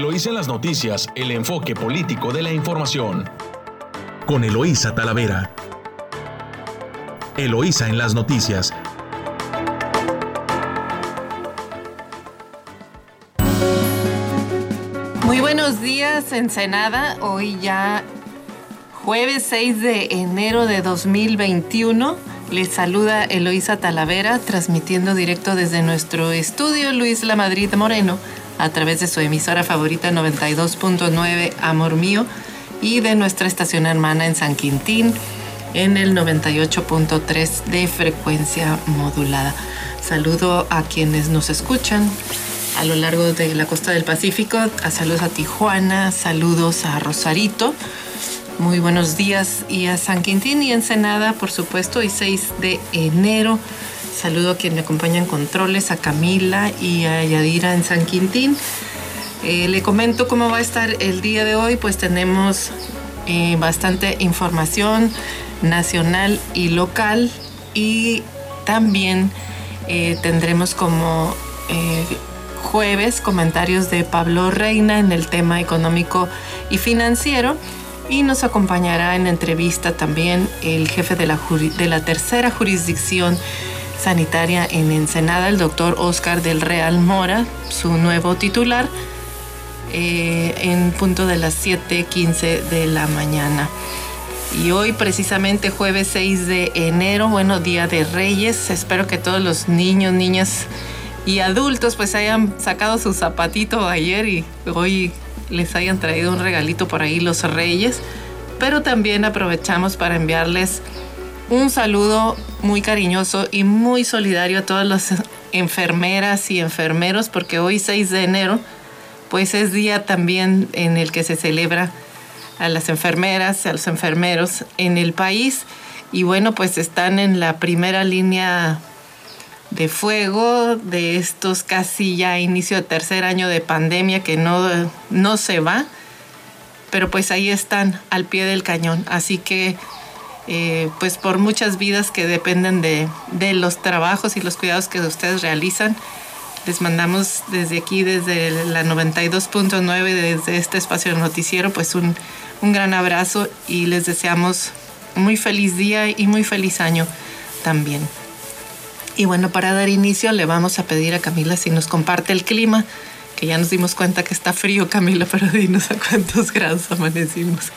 [0.00, 3.28] Eloísa en las noticias, el enfoque político de la información.
[4.24, 5.50] Con Eloísa Talavera.
[7.36, 8.72] Eloísa en las noticias.
[15.26, 17.18] Muy buenos días, Ensenada.
[17.20, 18.02] Hoy ya
[19.04, 22.16] jueves 6 de enero de 2021.
[22.50, 28.16] Les saluda Eloísa Talavera, transmitiendo directo desde nuestro estudio Luis La Madrid Moreno
[28.60, 32.26] a través de su emisora favorita 92.9 Amor Mío
[32.82, 35.14] y de nuestra estación hermana en San Quintín
[35.74, 39.54] en el 98.3 de frecuencia modulada.
[40.02, 42.10] Saludo a quienes nos escuchan
[42.78, 44.58] a lo largo de la costa del Pacífico.
[44.58, 47.74] A saludos a Tijuana, saludos a Rosarito.
[48.58, 53.58] Muy buenos días y a San Quintín y Ensenada, por supuesto, y 6 de enero
[54.14, 58.56] Saludo a quien me acompaña en controles, a Camila y a Yadira en San Quintín.
[59.42, 62.70] Eh, le comento cómo va a estar el día de hoy, pues tenemos
[63.26, 65.10] eh, bastante información
[65.62, 67.30] nacional y local
[67.72, 68.22] y
[68.66, 69.30] también
[69.88, 71.34] eh, tendremos como
[72.62, 76.28] jueves comentarios de Pablo Reina en el tema económico
[76.68, 77.56] y financiero
[78.08, 81.38] y nos acompañará en entrevista también el jefe de la,
[81.78, 83.38] de la tercera jurisdicción
[84.00, 88.88] sanitaria en Ensenada, el doctor Oscar del Real Mora, su nuevo titular,
[89.92, 93.68] eh, en punto de las 7:15 de la mañana.
[94.64, 99.68] Y hoy, precisamente jueves 6 de enero, bueno, Día de Reyes, espero que todos los
[99.68, 100.66] niños, niñas
[101.26, 105.12] y adultos pues hayan sacado su zapatito ayer y hoy
[105.50, 108.00] les hayan traído un regalito por ahí los reyes.
[108.58, 110.82] Pero también aprovechamos para enviarles
[111.48, 115.14] un saludo muy cariñoso y muy solidario a todas las
[115.52, 118.60] enfermeras y enfermeros porque hoy 6 de enero
[119.28, 121.90] pues es día también en el que se celebra
[122.58, 125.64] a las enfermeras, a los enfermeros en el país
[126.12, 128.80] y bueno pues están en la primera línea
[129.70, 134.68] de fuego de estos casi ya inicio de tercer año de pandemia que no,
[135.10, 135.84] no se va,
[136.90, 139.04] pero pues ahí están al pie del cañón.
[139.08, 139.76] Así que
[140.46, 143.08] eh, pues por muchas vidas que dependen de,
[143.54, 145.96] los trabajos y los cuidados que ustedes realizan.
[146.66, 152.14] Les mandamos desde aquí, desde la 92.9, desde este espacio del noticiero, pues un,
[152.60, 154.70] un gran abrazo y les deseamos
[155.14, 157.06] muy feliz día y muy feliz año
[157.62, 158.06] también.
[159.16, 162.44] Y bueno, para dar inicio le vamos a pedir a Camila si nos comparte el
[162.44, 162.84] clima,
[163.36, 167.72] que ya nos dimos cuenta que está frío Camila, pero dinos a cuántos grados amanecimos.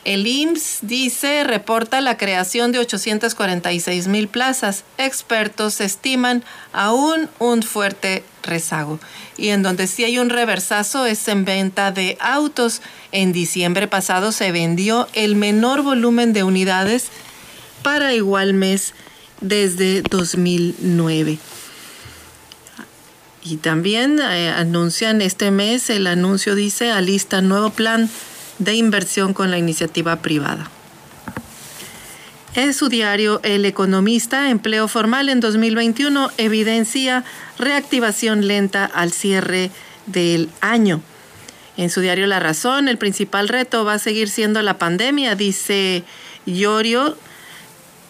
[0.04, 4.84] El IMSS dice, reporta la creación de 846 mil plazas.
[4.98, 9.00] Expertos estiman aún un fuerte rezago.
[9.36, 12.82] Y en donde sí hay un reversazo es en venta de autos.
[13.10, 17.08] En diciembre pasado se vendió el menor volumen de unidades
[17.82, 18.94] para igual mes
[19.40, 21.38] desde 2009.
[23.48, 28.10] Y también eh, anuncian este mes, el anuncio dice, alista nuevo plan
[28.58, 30.68] de inversión con la iniciativa privada.
[32.56, 37.22] En su diario El Economista, empleo formal en 2021 evidencia
[37.56, 39.70] reactivación lenta al cierre
[40.06, 41.00] del año.
[41.76, 46.02] En su diario La Razón, el principal reto va a seguir siendo la pandemia, dice
[46.46, 47.16] Llorio,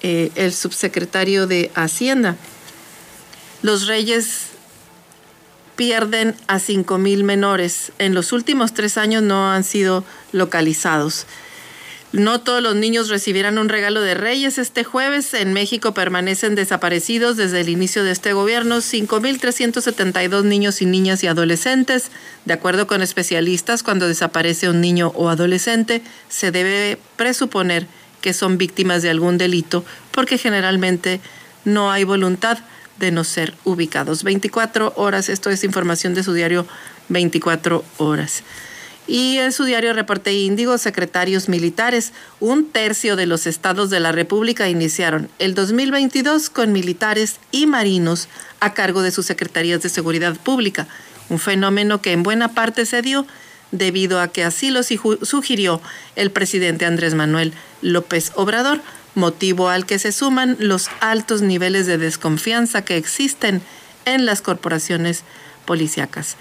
[0.01, 2.37] eh, el subsecretario de Hacienda.
[3.61, 4.56] Los reyes
[5.77, 7.93] pierden a 5.000 menores.
[7.99, 11.27] En los últimos tres años no han sido localizados.
[12.13, 15.35] No todos los niños recibirán un regalo de Reyes este jueves.
[15.35, 21.27] En México permanecen desaparecidos desde el inicio de este gobierno 5.372 niños y niñas y
[21.27, 22.11] adolescentes.
[22.47, 27.87] De acuerdo con especialistas, cuando desaparece un niño o adolescente, se debe presuponer
[28.23, 31.21] que son víctimas de algún delito porque generalmente
[31.65, 32.59] no hay voluntad
[32.99, 34.23] de no ser ubicados.
[34.23, 36.67] 24 horas, esto es información de su diario
[37.09, 38.43] 24 horas.
[39.09, 44.11] Y en su diario Reporte Índigo, secretarios militares, un tercio de los estados de la
[44.11, 50.35] República iniciaron el 2022 con militares y marinos a cargo de sus secretarías de seguridad
[50.35, 50.89] pública,
[51.29, 53.27] un fenómeno que en buena parte se dio
[53.71, 55.81] debido a que así lo sugirió
[56.17, 58.81] el presidente Andrés Manuel López Obrador,
[59.17, 63.63] motivo al que se suman los altos niveles de desconfianza que existen
[64.05, 65.25] en las corporaciones
[65.65, 66.37] policíacas.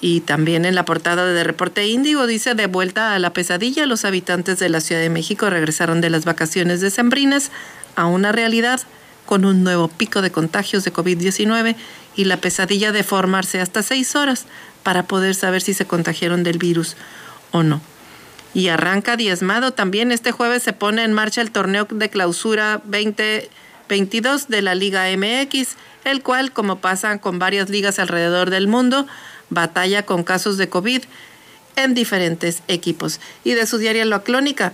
[0.00, 4.04] Y también en la portada de Reporte Índigo dice, de vuelta a la pesadilla, los
[4.04, 7.50] habitantes de la Ciudad de México regresaron de las vacaciones decembrinas
[7.96, 8.80] a una realidad
[9.26, 11.76] con un nuevo pico de contagios de COVID-19
[12.16, 14.46] y la pesadilla de formarse hasta seis horas
[14.82, 16.96] para poder saber si se contagiaron del virus
[17.50, 17.80] o no.
[18.54, 20.12] Y arranca diezmado también.
[20.12, 25.76] Este jueves se pone en marcha el torneo de clausura 2022 de la Liga MX,
[26.04, 29.06] el cual, como pasa con varias ligas alrededor del mundo,
[29.50, 31.02] batalla con casos de COVID
[31.76, 33.20] en diferentes equipos.
[33.42, 34.72] Y de su diario La Crónica,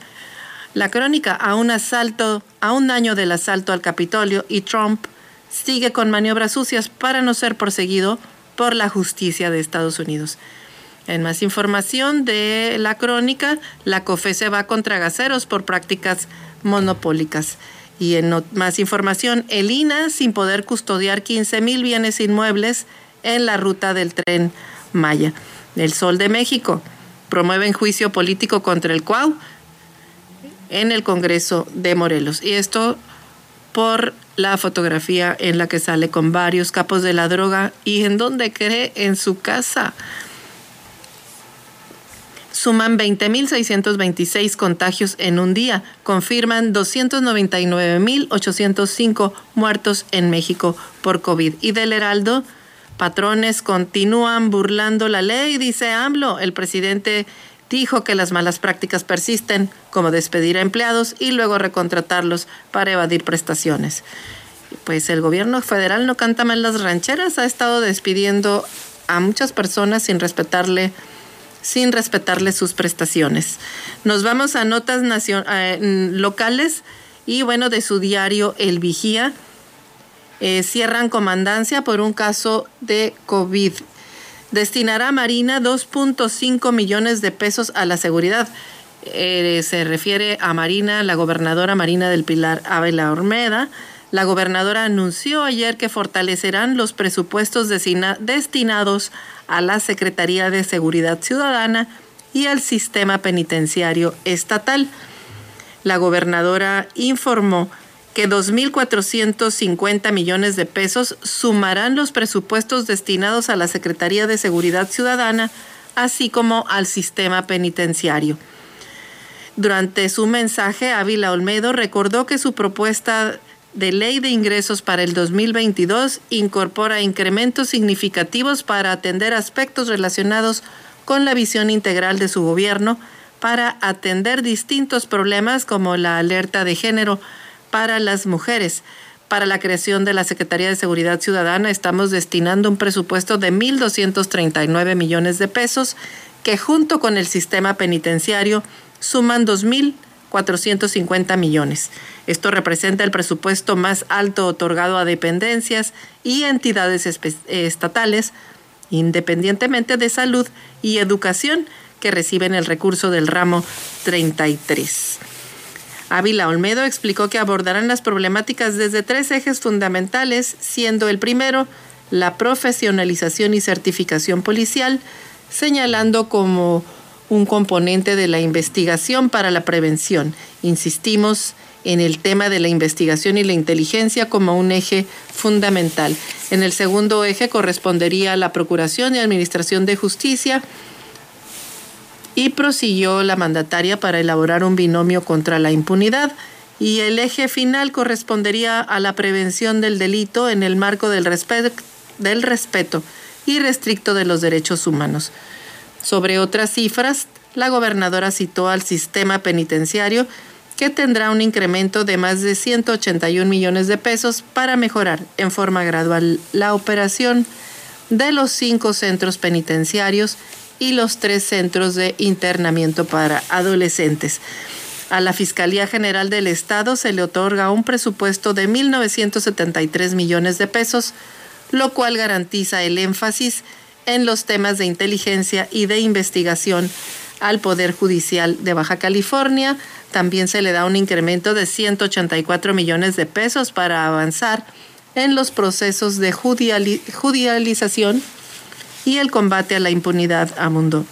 [0.74, 5.04] la crónica a un asalto, a un año del asalto al Capitolio y Trump
[5.50, 8.18] sigue con maniobras sucias para no ser perseguido
[8.54, 10.38] por la justicia de Estados Unidos.
[11.10, 16.28] En más información de la crónica, la COFE se va contra gaseros por prácticas
[16.62, 17.58] monopólicas.
[17.98, 22.86] Y en más información, el INA sin poder custodiar 15 mil bienes inmuebles
[23.24, 24.52] en la ruta del tren
[24.92, 25.32] Maya.
[25.74, 26.80] El Sol de México
[27.28, 29.34] promueven juicio político contra el CUAU
[30.68, 32.40] en el Congreso de Morelos.
[32.40, 32.96] Y esto
[33.72, 38.16] por la fotografía en la que sale con varios capos de la droga y en
[38.16, 39.92] donde cree en su casa.
[42.60, 45.82] Suman 20.626 contagios en un día.
[46.02, 51.54] Confirman 299.805 muertos en México por COVID.
[51.62, 52.44] Y del Heraldo,
[52.98, 56.38] patrones continúan burlando la ley, dice AMLO.
[56.38, 57.24] El presidente
[57.70, 63.24] dijo que las malas prácticas persisten, como despedir a empleados y luego recontratarlos para evadir
[63.24, 64.04] prestaciones.
[64.84, 68.66] Pues el gobierno federal no canta mal las rancheras, ha estado despidiendo
[69.06, 70.92] a muchas personas sin respetarle
[71.62, 73.58] sin respetarle sus prestaciones.
[74.04, 75.78] Nos vamos a notas eh,
[76.12, 76.82] locales
[77.26, 79.32] y bueno, de su diario El Vigía.
[80.40, 83.74] Eh, cierran comandancia por un caso de COVID
[84.50, 88.48] destinará Marina 2.5 millones de pesos a la seguridad.
[89.02, 93.68] Eh, se refiere a Marina, la gobernadora Marina del Pilar Ávila Ormeda.
[94.10, 99.12] La gobernadora anunció ayer que fortalecerán los presupuestos destinados
[99.50, 101.88] a la Secretaría de Seguridad Ciudadana
[102.32, 104.88] y al sistema penitenciario estatal.
[105.82, 107.68] La gobernadora informó
[108.14, 115.50] que 2.450 millones de pesos sumarán los presupuestos destinados a la Secretaría de Seguridad Ciudadana,
[115.96, 118.38] así como al sistema penitenciario.
[119.56, 123.38] Durante su mensaje, Ávila Olmedo recordó que su propuesta
[123.74, 130.62] de ley de ingresos para el 2022 incorpora incrementos significativos para atender aspectos relacionados
[131.04, 132.98] con la visión integral de su gobierno
[133.40, 137.18] para atender distintos problemas como la alerta de género,
[137.70, 138.82] para las mujeres.
[139.28, 144.96] Para la creación de la Secretaría de Seguridad Ciudadana estamos destinando un presupuesto de 1.239
[144.96, 145.96] millones de pesos
[146.42, 148.62] que junto con el sistema penitenciario
[148.98, 150.09] suman 2.450 millones.
[152.26, 157.06] Esto representa el presupuesto más alto otorgado a dependencias y entidades
[157.48, 158.32] estatales,
[158.90, 160.46] independientemente de salud
[160.82, 161.66] y educación,
[162.00, 163.64] que reciben el recurso del ramo
[164.04, 165.18] 33.
[166.08, 171.68] Ávila Olmedo explicó que abordarán las problemáticas desde tres ejes fundamentales, siendo el primero
[172.10, 174.98] la profesionalización y certificación policial,
[175.50, 176.84] señalando como
[177.30, 180.34] un componente de la investigación para la prevención.
[180.62, 186.14] Insistimos en el tema de la investigación y la inteligencia como un eje fundamental.
[186.50, 190.62] En el segundo eje correspondería a la Procuración y Administración de Justicia,
[192.34, 196.32] y prosiguió la mandataria para elaborar un binomio contra la impunidad
[196.78, 201.28] y el eje final correspondería a la prevención del delito en el marco del,
[202.18, 203.02] del respeto
[203.46, 205.32] y restricto de los derechos humanos.
[206.02, 210.26] Sobre otras cifras, la gobernadora citó al sistema penitenciario
[210.76, 215.84] que tendrá un incremento de más de 181 millones de pesos para mejorar en forma
[215.84, 217.44] gradual la operación
[218.08, 220.36] de los cinco centros penitenciarios
[220.78, 224.40] y los tres centros de internamiento para adolescentes.
[225.10, 230.66] A la Fiscalía General del Estado se le otorga un presupuesto de 1.973 millones de
[230.66, 231.12] pesos,
[231.72, 233.64] lo cual garantiza el énfasis
[234.06, 236.90] en los temas de inteligencia y de investigación
[237.40, 239.76] al Poder Judicial de Baja California.
[240.10, 244.66] También se le da un incremento de 184 millones de pesos para avanzar
[245.14, 248.22] en los procesos de judicialización
[249.04, 251.04] y el combate a la impunidad a mundo.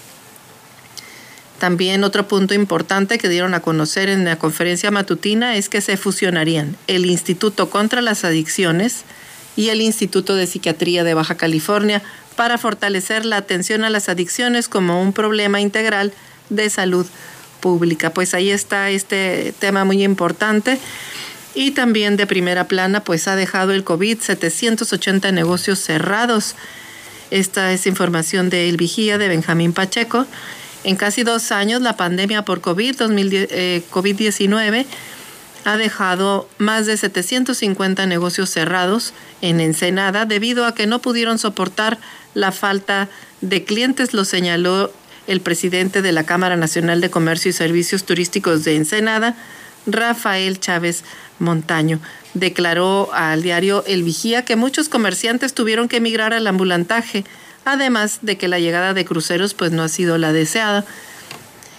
[1.59, 5.97] También otro punto importante que dieron a conocer en la conferencia matutina es que se
[5.97, 9.03] fusionarían el Instituto contra las Adicciones
[9.57, 12.03] y el Instituto de Psiquiatría de Baja California
[12.39, 16.13] para fortalecer la atención a las adicciones como un problema integral
[16.51, 17.05] de salud
[17.59, 18.11] pública.
[18.11, 20.79] Pues ahí está este tema muy importante.
[21.57, 26.55] Y también de primera plana, pues ha dejado el COVID 780 negocios cerrados.
[27.33, 30.25] Esta es información de El Vigía de Benjamín Pacheco.
[30.85, 34.87] En casi dos años, la pandemia por COVID-19 eh, COVID
[35.65, 41.99] ha dejado más de 750 negocios cerrados en Ensenada debido a que no pudieron soportar
[42.39, 43.09] la falta
[43.41, 44.93] de clientes, lo señaló
[45.27, 49.37] el presidente de la Cámara Nacional de Comercio y Servicios Turísticos de Ensenada,
[49.87, 51.05] Rafael Chávez
[51.39, 52.01] Montaño.
[52.35, 57.25] Declaró al diario El Vigía que muchos comerciantes tuvieron que emigrar al ambulantaje
[57.69, 60.85] además de que la llegada de cruceros pues no ha sido la deseada.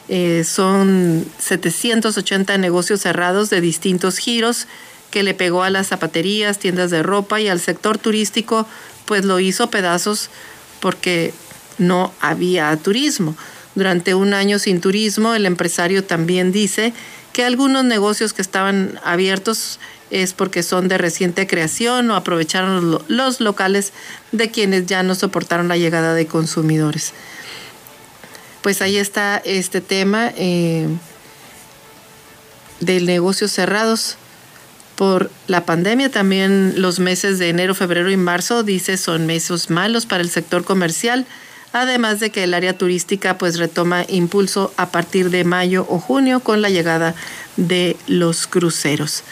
[0.08, 4.68] Eh, son 780 negocios cerrados de distintos giros
[5.12, 8.68] que le pegó a las zapaterías, tiendas de ropa y al sector turístico,
[9.10, 10.30] pues lo hizo pedazos
[10.80, 11.34] porque
[11.80, 13.36] no había turismo.
[13.74, 16.94] Durante un año sin turismo, el empresario también dice
[17.34, 19.80] que algunos negocios que estaban abiertos
[20.12, 23.94] es porque son de reciente creación o aprovecharon los locales
[24.32, 27.14] de quienes ya no soportaron la llegada de consumidores.
[28.62, 30.88] Pues ahí está este tema eh,
[32.80, 34.18] de negocios cerrados
[35.00, 36.12] por la pandemia.
[36.12, 40.66] También los meses de enero, febrero y marzo, dice, son meses malos para el sector
[40.66, 41.26] comercial,
[41.72, 46.42] además de que el área turística pues retoma impulso a partir de mayo o junio
[46.42, 47.16] con la llegada
[47.56, 49.24] de los cruceros.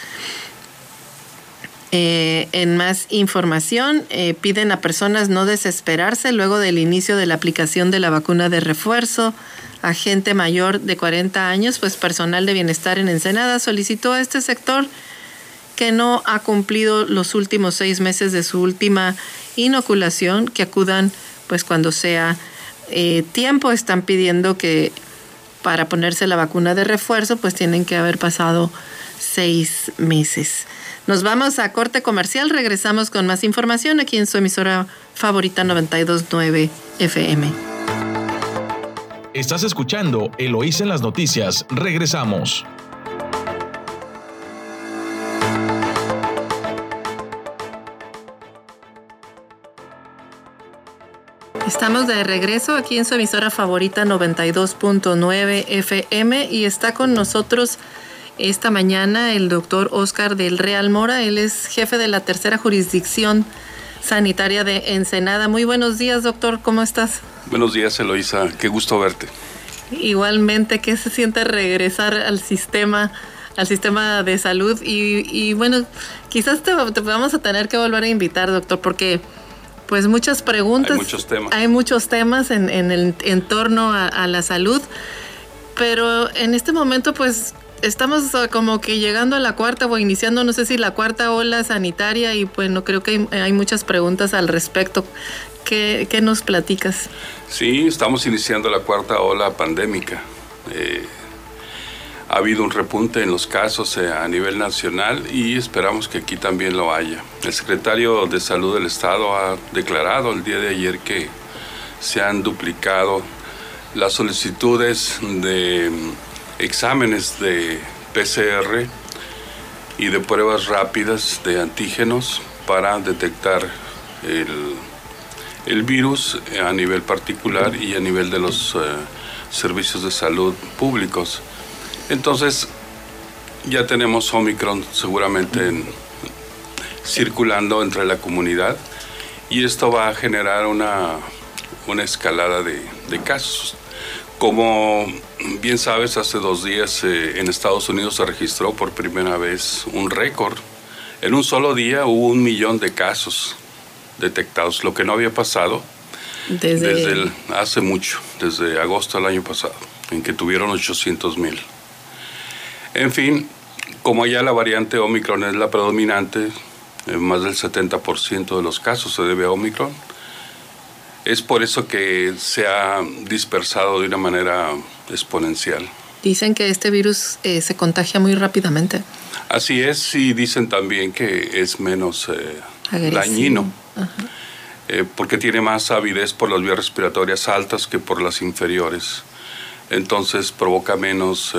[1.92, 7.34] Eh, en más información, eh, piden a personas no desesperarse luego del inicio de la
[7.34, 9.34] aplicación de la vacuna de refuerzo.
[9.82, 14.40] A gente mayor de 40 años, pues personal de bienestar en Ensenada solicitó a este
[14.40, 14.86] sector
[15.78, 19.14] que no ha cumplido los últimos seis meses de su última
[19.54, 21.12] inoculación, que acudan
[21.46, 22.36] pues cuando sea
[22.90, 23.70] eh, tiempo.
[23.70, 24.90] Están pidiendo que
[25.62, 28.72] para ponerse la vacuna de refuerzo pues tienen que haber pasado
[29.20, 30.66] seis meses.
[31.06, 36.70] Nos vamos a corte comercial, regresamos con más información aquí en su emisora favorita 929
[36.98, 37.52] FM.
[39.32, 42.66] Estás escuchando Eloís en las noticias, regresamos.
[51.68, 57.76] Estamos de regreso aquí en su emisora favorita 92.9 FM y está con nosotros
[58.38, 61.22] esta mañana el doctor Oscar del Real Mora.
[61.22, 63.44] Él es jefe de la tercera jurisdicción
[64.00, 65.48] sanitaria de Ensenada.
[65.48, 66.60] Muy buenos días, doctor.
[66.62, 67.20] ¿Cómo estás?
[67.50, 68.48] Buenos días, Eloisa.
[68.58, 69.28] Qué gusto verte.
[69.90, 73.12] Igualmente, ¿qué se siente regresar al sistema?
[73.56, 75.84] al sistema de salud y, bueno,
[76.28, 79.20] quizás te, vamos a tener que volver a invitar, doctor, porque
[79.88, 80.92] pues muchas preguntas.
[80.92, 81.52] Hay muchos temas.
[81.52, 84.80] Hay muchos temas en, el entorno a, a la salud,
[85.76, 90.52] pero en este momento pues estamos como que llegando a la cuarta o iniciando, no
[90.52, 95.04] sé si la cuarta ola sanitaria y bueno, creo que hay, muchas preguntas al respecto.
[95.64, 97.10] ¿Qué, nos platicas?
[97.48, 100.22] Sí, estamos iniciando la cuarta ola pandémica.
[100.72, 101.04] Eh,
[102.28, 106.36] ha habido un repunte en los casos eh, a nivel nacional y esperamos que aquí
[106.36, 107.22] también lo haya.
[107.42, 111.28] El secretario de Salud del Estado ha declarado el día de ayer que
[112.00, 113.22] se han duplicado
[113.94, 115.90] las solicitudes de
[116.58, 117.80] exámenes de
[118.12, 118.86] PCR
[119.96, 123.66] y de pruebas rápidas de antígenos para detectar
[124.22, 128.78] el, virus a nivel particular y a nivel de los eh,
[129.50, 131.42] servicios de salud públicos.
[132.08, 132.68] Entonces,
[133.68, 135.84] ya tenemos Omicron seguramente
[137.04, 138.76] circulando entre la comunidad
[139.50, 141.16] y esto va a generar una,
[141.86, 143.74] una escalada de, de casos.
[144.38, 145.06] Como
[145.60, 150.10] bien sabes, hace dos días eh, en Estados Unidos se registró por primera vez un
[150.10, 150.56] récord.
[151.22, 153.56] En un solo día hubo un millón de casos
[154.18, 155.82] detectados, lo que no había pasado
[156.48, 159.74] desde, hace mucho, desde agosto del año pasado,
[160.10, 161.58] en que tuvieron 800 mil.
[162.98, 163.48] En fin,
[164.02, 166.48] como ya la variante Omicron es la predominante,
[167.16, 169.92] más del 70% de los casos se debe a Omicron,
[171.24, 174.70] Es por eso que se ha dispersado de una manera
[175.10, 175.88] exponencial.
[176.24, 179.02] Dicen que este virus eh, se contagia muy rápidamente.
[179.48, 183.70] Así es, y dicen también que es menos eh, dañino,
[184.88, 189.22] eh, porque tiene más avidez por las vías respiratorias altas que por las inferiores.
[189.90, 191.54] Entonces provoca menos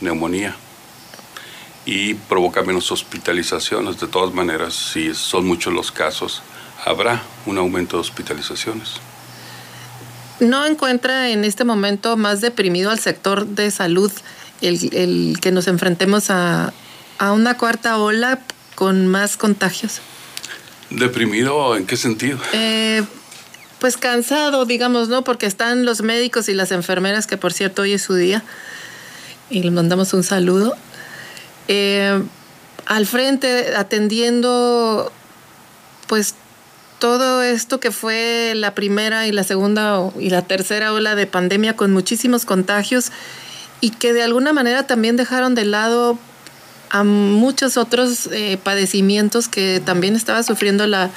[0.00, 0.56] neumonía
[1.84, 4.00] y provoca menos hospitalizaciones.
[4.00, 6.42] De todas maneras, si son muchos los casos,
[6.84, 8.94] habrá un aumento de hospitalizaciones.
[10.40, 14.12] ¿No encuentra en este momento más deprimido al sector de salud
[14.60, 16.72] el, que nos enfrentemos a,
[17.20, 18.40] una cuarta ola
[18.74, 20.00] con más contagios?
[20.90, 22.38] ¿Deprimido en qué sentido?
[22.52, 23.02] Eh,
[23.78, 25.24] pues cansado, digamos, ¿no?
[25.24, 28.44] Porque están los médicos y las enfermeras, que por cierto hoy es su día,
[29.50, 30.76] y les mandamos un saludo.
[31.68, 32.22] Eh,
[32.86, 35.10] al frente atendiendo
[36.06, 36.34] pues
[36.98, 41.76] todo esto que fue la primera y la segunda y la tercera ola de pandemia
[41.76, 43.10] con muchísimos contagios
[43.80, 46.18] y que de alguna manera también dejaron de lado
[46.90, 51.10] a muchos otros eh, padecimientos que también estaba sufriendo la,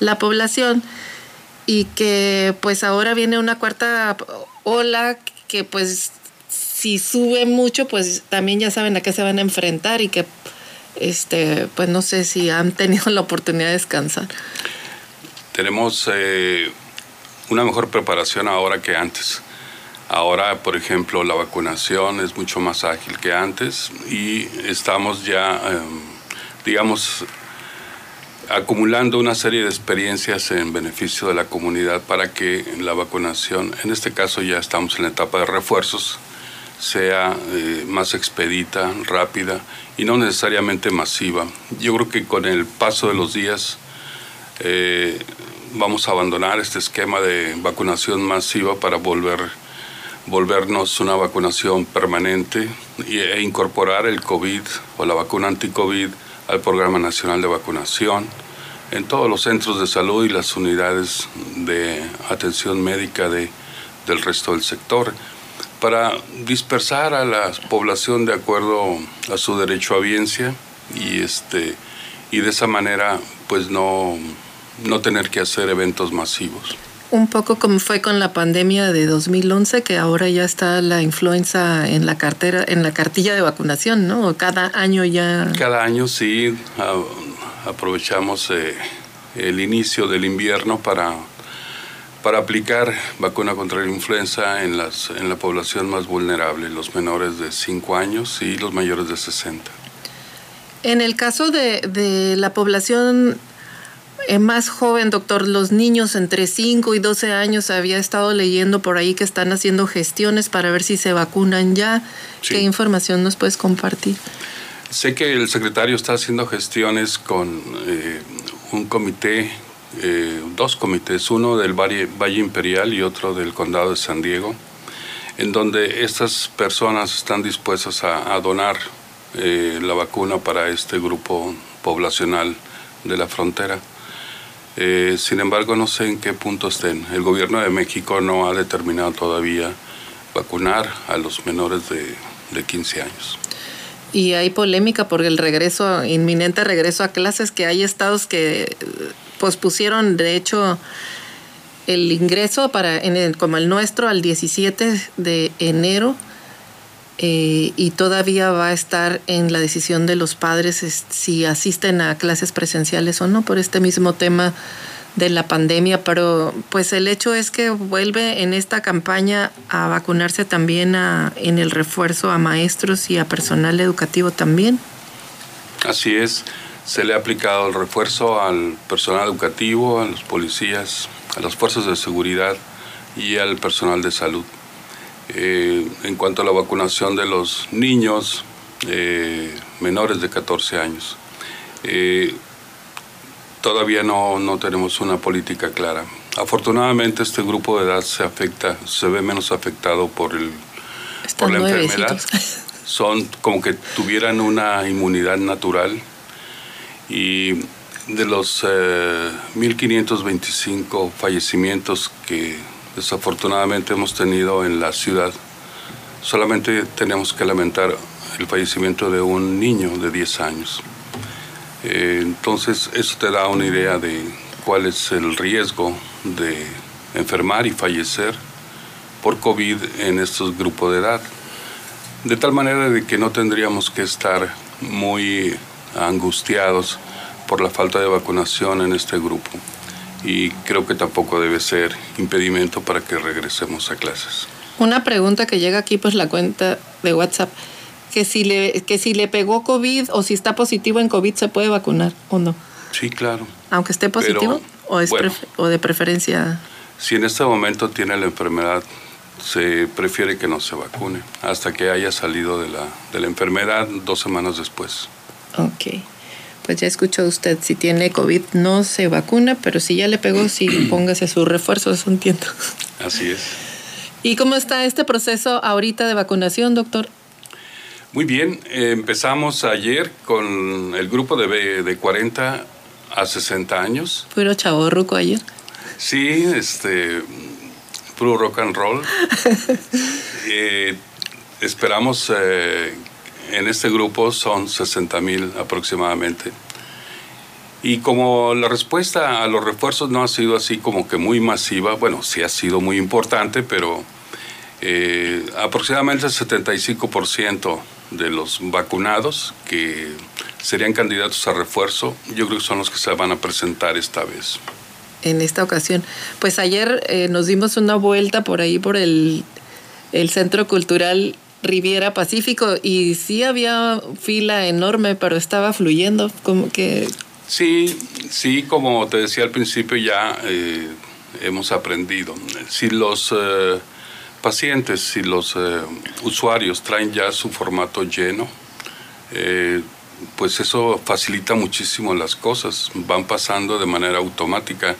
[0.00, 0.82] la población
[1.66, 4.16] y que pues ahora viene una cuarta
[4.62, 6.12] ola que pues
[6.78, 10.24] si sube mucho, pues también ya saben a qué se van a enfrentar y que,
[10.94, 14.28] este, pues no sé si han tenido la oportunidad de descansar.
[15.52, 16.70] Tenemos eh,
[17.50, 19.42] una mejor preparación ahora que antes.
[20.08, 26.00] Ahora, por ejemplo, la vacunación es mucho más ágil que antes y estamos ya, em,
[26.64, 27.24] digamos,
[28.48, 33.90] acumulando una serie de experiencias en beneficio de la comunidad para que la vacunación, en
[33.90, 36.18] este caso ya estamos en la etapa de refuerzos,
[36.78, 39.60] sea eh, más expedita, rápida
[39.96, 41.46] y no necesariamente masiva.
[41.80, 43.78] Yo creo que con el paso de los días
[44.60, 45.18] eh,
[45.74, 49.40] vamos a abandonar este esquema de vacunación masiva para volver
[50.26, 52.68] volvernos una vacunación permanente
[53.06, 54.60] e incorporar el COVID
[54.98, 56.10] o la vacuna anti-COVID
[56.48, 58.26] al Programa Nacional de Vacunación
[58.90, 63.48] en todos los centros de salud y las unidades de atención médica de,
[64.06, 65.14] del resto del sector
[65.80, 66.12] para
[66.46, 68.98] dispersar a la población de acuerdo
[69.32, 70.54] a su derecho a biencia
[70.94, 71.74] y este
[72.30, 74.16] y de esa manera pues no,
[74.84, 76.76] no tener que hacer eventos masivos.
[77.10, 81.88] Un poco como fue con la pandemia de 2011, que ahora ya está la influenza
[81.88, 84.36] en la cartera, en la cartilla de vacunación, ¿no?
[84.36, 85.50] Cada año ya.
[85.56, 86.54] Cada año sí
[87.66, 88.74] aprovechamos eh,
[89.36, 91.14] el inicio del invierno para
[92.22, 97.38] para aplicar vacuna contra la influenza en, las, en la población más vulnerable, los menores
[97.38, 99.70] de 5 años y los mayores de 60.
[100.82, 103.38] En el caso de, la población
[104.28, 108.98] eh, más joven, doctor, los niños entre 5 y 12 años, había estado leyendo por
[108.98, 112.02] ahí que están haciendo gestiones para ver si se vacunan ya.
[112.46, 114.16] ¿Qué información nos puedes compartir?
[114.90, 118.22] Sé que el secretario está haciendo gestiones con eh,
[118.72, 119.50] un comité
[120.00, 122.08] eh, dos comités, uno del Valle,
[122.38, 124.54] Imperial y otro del Condado de San Diego,
[125.38, 128.76] en donde estas personas están dispuestas a, donar
[129.34, 132.54] eh, la vacuna para este grupo poblacional
[133.04, 133.78] de la frontera.
[134.76, 137.04] Eh, sin embargo, no sé en qué punto estén.
[137.12, 139.72] El gobierno de México no ha determinado todavía
[140.34, 142.14] vacunar a los menores de,
[142.52, 143.38] de 15 años.
[144.12, 148.76] Y hay polémica por el regreso, inminente regreso a clases, que hay estados que
[149.38, 150.78] pospusieron, de hecho,
[151.88, 156.14] el ingreso para en como el nuestro al 17 de enero
[157.16, 162.16] eh, y todavía va a estar en la decisión de los padres si asisten a
[162.16, 164.52] clases presenciales o no por este mismo tema
[165.16, 170.44] de la pandemia, pero pues el hecho es que vuelve en esta campaña a vacunarse
[170.44, 174.78] también a, en el refuerzo a maestros y a personal educativo también.
[175.84, 176.44] Así es
[176.88, 181.84] se le ha aplicado el refuerzo al personal educativo, a los policías, a las fuerzas
[181.84, 182.56] de seguridad
[183.14, 184.42] y al personal de salud.
[185.28, 188.42] Eh, en cuanto a la vacunación de los niños
[188.86, 191.18] eh, menores de 14 años,
[191.82, 192.34] eh,
[193.60, 196.06] todavía no, no, tenemos una política clara.
[196.38, 200.52] Afortunadamente este grupo de edad se afecta, se ve menos afectado por, el,
[201.36, 202.18] por la enfermedad.
[202.86, 206.00] Son como que tuvieran una inmunidad natural
[207.08, 207.54] y
[208.08, 212.58] de los 1.525 eh, fallecimientos que
[212.96, 215.32] desafortunadamente hemos tenido en la ciudad,
[216.22, 217.96] solamente tenemos que lamentar
[218.38, 220.80] el fallecimiento de un niño de 10 años.
[221.84, 224.24] Eh, entonces, eso te da una idea de
[224.64, 225.94] cuál es el riesgo
[226.24, 226.66] de,
[227.14, 228.34] enfermar y fallecer
[229.22, 231.20] por COVID en estos grupos de edad.
[232.24, 235.56] De tal manera de que no tendríamos que estar muy
[236.06, 236.98] angustiados
[237.46, 239.50] por la falta de vacunación en este grupo.
[240.24, 244.46] Y creo que tampoco debe ser impedimento para que regresemos a clases.
[244.78, 247.50] Una pregunta que llega aquí, pues la cuenta de WhatsApp,
[248.12, 251.48] que si le, que si le pegó COVID o si está positivo en COVID, ¿se
[251.48, 252.54] puede vacunar o no?
[252.92, 253.46] Sí, claro.
[253.70, 255.10] Aunque esté positivo o, es
[255.56, 256.60] o de preferencia.
[256.98, 258.82] Si en este momento tiene la enfermedad,
[259.42, 263.86] se prefiere que no se vacune hasta que haya salido de la, de la enfermedad
[264.04, 265.08] dos semanas después.
[265.56, 266.02] Ok.
[266.64, 270.48] Pues ya escuchó usted, si tiene COVID no se vacuna, pero si ya le pegó,
[270.48, 272.46] sí póngase su refuerzo, eso entiendo.
[273.04, 273.40] Así es.
[274.22, 277.08] ¿Y cómo está este proceso ahorita de vacunación, doctor?
[278.12, 282.64] Muy bien, empezamos ayer con el grupo de, de 40
[283.14, 284.26] a 60 años.
[284.34, 285.40] Puro chavo ruco ayer.
[285.98, 287.22] Sí, este,
[288.18, 289.02] puro rock and roll.
[290.50, 290.96] Eh,
[291.60, 292.94] esperamos, eh,
[293.52, 296.52] en este grupo son 60 mil aproximadamente.
[297.82, 301.94] Y como la respuesta a los refuerzos no ha sido así como que muy masiva,
[301.94, 304.02] bueno, sí ha sido muy importante, pero
[304.80, 307.78] eh, aproximadamente el 75%
[308.10, 310.08] de los vacunados que
[310.60, 314.24] serían candidatos a refuerzo, yo creo que son los que se van a presentar esta
[314.24, 314.58] vez.
[315.22, 316.02] En esta ocasión.
[316.40, 319.44] Pues ayer eh, nos dimos una vuelta por ahí, por el,
[320.12, 327.08] el Centro Cultural Riviera Pacífico, y sí había fila enorme, pero estaba fluyendo, como que...
[327.46, 327.96] Sí,
[328.30, 330.88] sí, como te decía al principio, ya eh,
[331.42, 332.34] hemos aprendido.
[332.68, 333.34] Si los...
[333.36, 333.78] Eh,
[334.40, 335.80] pacientes, si los eh,
[336.22, 338.46] usuarios traen ya su formato lleno,
[340.36, 344.94] pues eso facilita muchísimo las cosas, van pasando de manera automática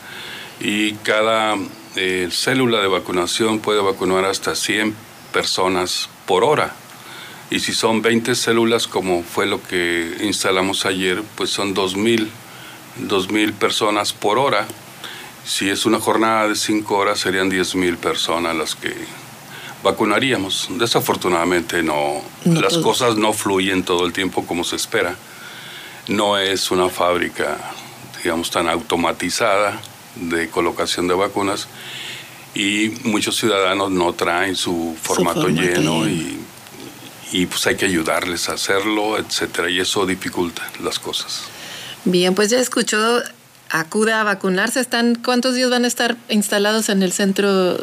[0.59, 1.55] y cada
[2.29, 4.93] célula de vacunación puede vacunar hasta 100
[5.31, 6.71] personas por hora.
[7.49, 12.27] Y si son 20 células, como fue lo que instalamos ayer, pues son 2.000,
[13.07, 14.67] 2.000 personas por hora.
[15.43, 18.93] Si es una jornada de 5 horas, serían 10.000 personas las que
[19.81, 20.67] vacunaríamos.
[20.77, 25.15] Desafortunadamente no, las cosas no fluyen todo el tiempo como se espera.
[26.09, 27.57] No es una fábrica,
[28.23, 29.81] digamos, tan automatizada
[30.13, 31.67] de colocación de vacunas
[32.55, 36.37] y muchos ciudadanos no traen su formato, lleno y,
[37.31, 41.43] y, pues hay que ayudarles a hacerlo, etcétera, y eso dificulta las cosas.
[42.05, 43.21] Bien, pues ya escuchó,
[43.69, 44.79] acuda a vacunarse.
[44.79, 47.77] ¿Están, ¿Cuántos días van a estar instalados en el centro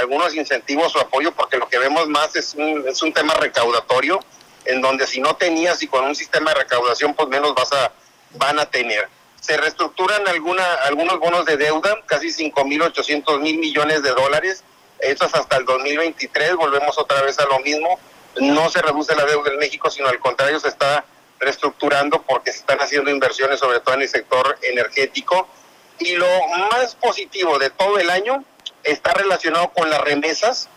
[0.01, 4.21] algunos incentivos o apoyo porque lo que vemos más es un, es un tema recaudatorio
[4.65, 7.93] en donde si no tenías y con un sistema de recaudación pues menos vas a
[8.37, 9.09] van a tener.
[9.41, 14.65] Se reestructuran alguna, algunos bonos de deuda, casi 5.800 mil millones de dólares,
[14.99, 17.99] eso es hasta el 2023, volvemos otra vez a lo mismo.
[18.41, 21.05] No se reduce la deuda en México, sino al contrario, se está
[21.39, 25.49] reestructurando porque se están haciendo inversiones, sobre todo en el sector energético.
[25.99, 26.27] Y lo
[26.73, 28.45] más positivo de todo el año
[28.85, 30.69] está relacionado con las remesas.